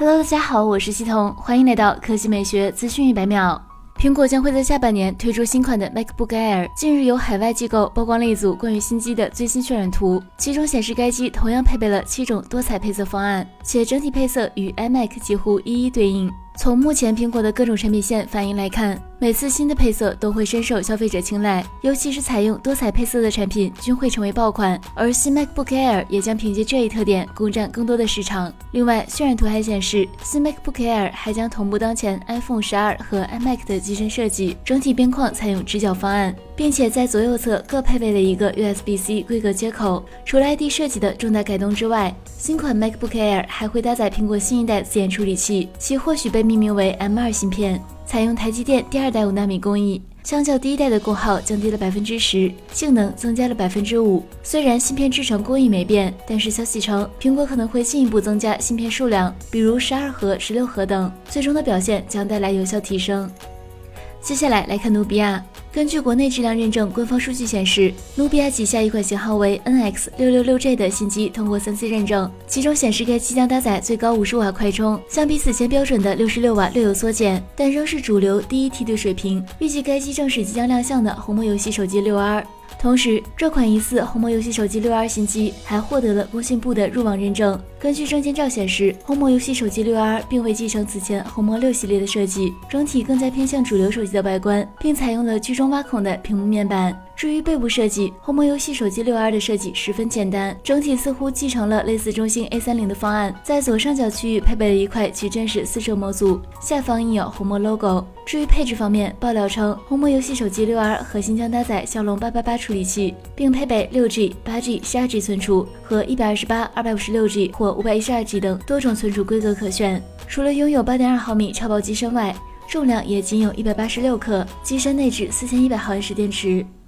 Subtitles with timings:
[0.00, 3.60] Hello，大家好，我是西彤，欢迎来到科技美学资讯一百秒。
[3.98, 6.70] 苹果将会在下半年推出新款的 MacBook Air。
[6.76, 16.30] 近日，有海外机构曝光了一组关于新机的最新渲染图，其中显示该机同样配备了七种多彩配色方案，且整体配色与 iMac 几乎一一对应。
[16.56, 24.80] 从目前苹果的各种产品线反应来看，每次新的配色都会深受消费者青睐，尤其是采用多彩配色的产品均会成为爆款。
[24.94, 28.52] 而新 MacBook Air 也将凭借这一特点攻占更多的市场。
[28.70, 40.04] 另外，渲染图还显示，新 MacBook Air 还将同步当前 iPhone 十二和 iMac 的机身设计，整体边框采用直角方案，并且在左右侧各配备了一个 USB-C 规格接口。
[40.24, 54.24] 除了 ID 设计的重大改动之外，新款 MacBook Air 还会搭载苹果新一代自研处理器，其或许被命名为 M2 芯片，采用台积电第二代五纳米工艺，相较第一代的功耗降低了百分之十，性能增加了百分之五。
[54.42, 63.30] 虽然芯片制成工艺没变，但是消息称苹果可能会进一步增加芯片数量，比如十二核、十六核等，最终的表现将带来有效提升。
[64.22, 65.44] 接下来来看努比亚。
[65.78, 79.40] 根据国内质量认证官方数据显示，努比亚旗下一款型号为 NX 六六六 G 的新机通过三 C 认证，其中显示该机将搭载最高五十瓦快充，相比此前标准的六十六瓦略有缩减，但仍是主流第一梯队水平。
[79.60, 82.44] 预计该机正是即将亮相的红魔游戏手机六 R。
[82.78, 87.60] 同时，这款疑似红魔游戏手机六 R 新机还获得了工信部的入网认证。
[87.78, 96.96] 根据证件照显示，红魔游戏手机六 R 并未继承此前红魔六系列的设计，整体更加偏向主流手机的外观，并采用了居中挖孔的屏幕面板。
[97.18, 108.06] 至于背部设计，红魔游戏手机六 R 的设计十分简单，整体似乎继承了类似中兴 A 三零的方案，在左上角区域配备了一块矩阵式四摄模组，下方印有红魔 logo。
[108.24, 120.00] 至于配置方面，爆料称红魔游戏手机六 R 核心将搭载骁龙八八八处理器，并配备六 G、八 G、十二 G 存储和一百二十八、二百五十六 G 或五百一十二 G 等多种存储规格可选。
[120.28, 122.32] 除了拥有八点二毫米超薄机身外，
[122.68, 126.64] 重量也仅有一百八十六克，机身内置四千一百毫安时电池。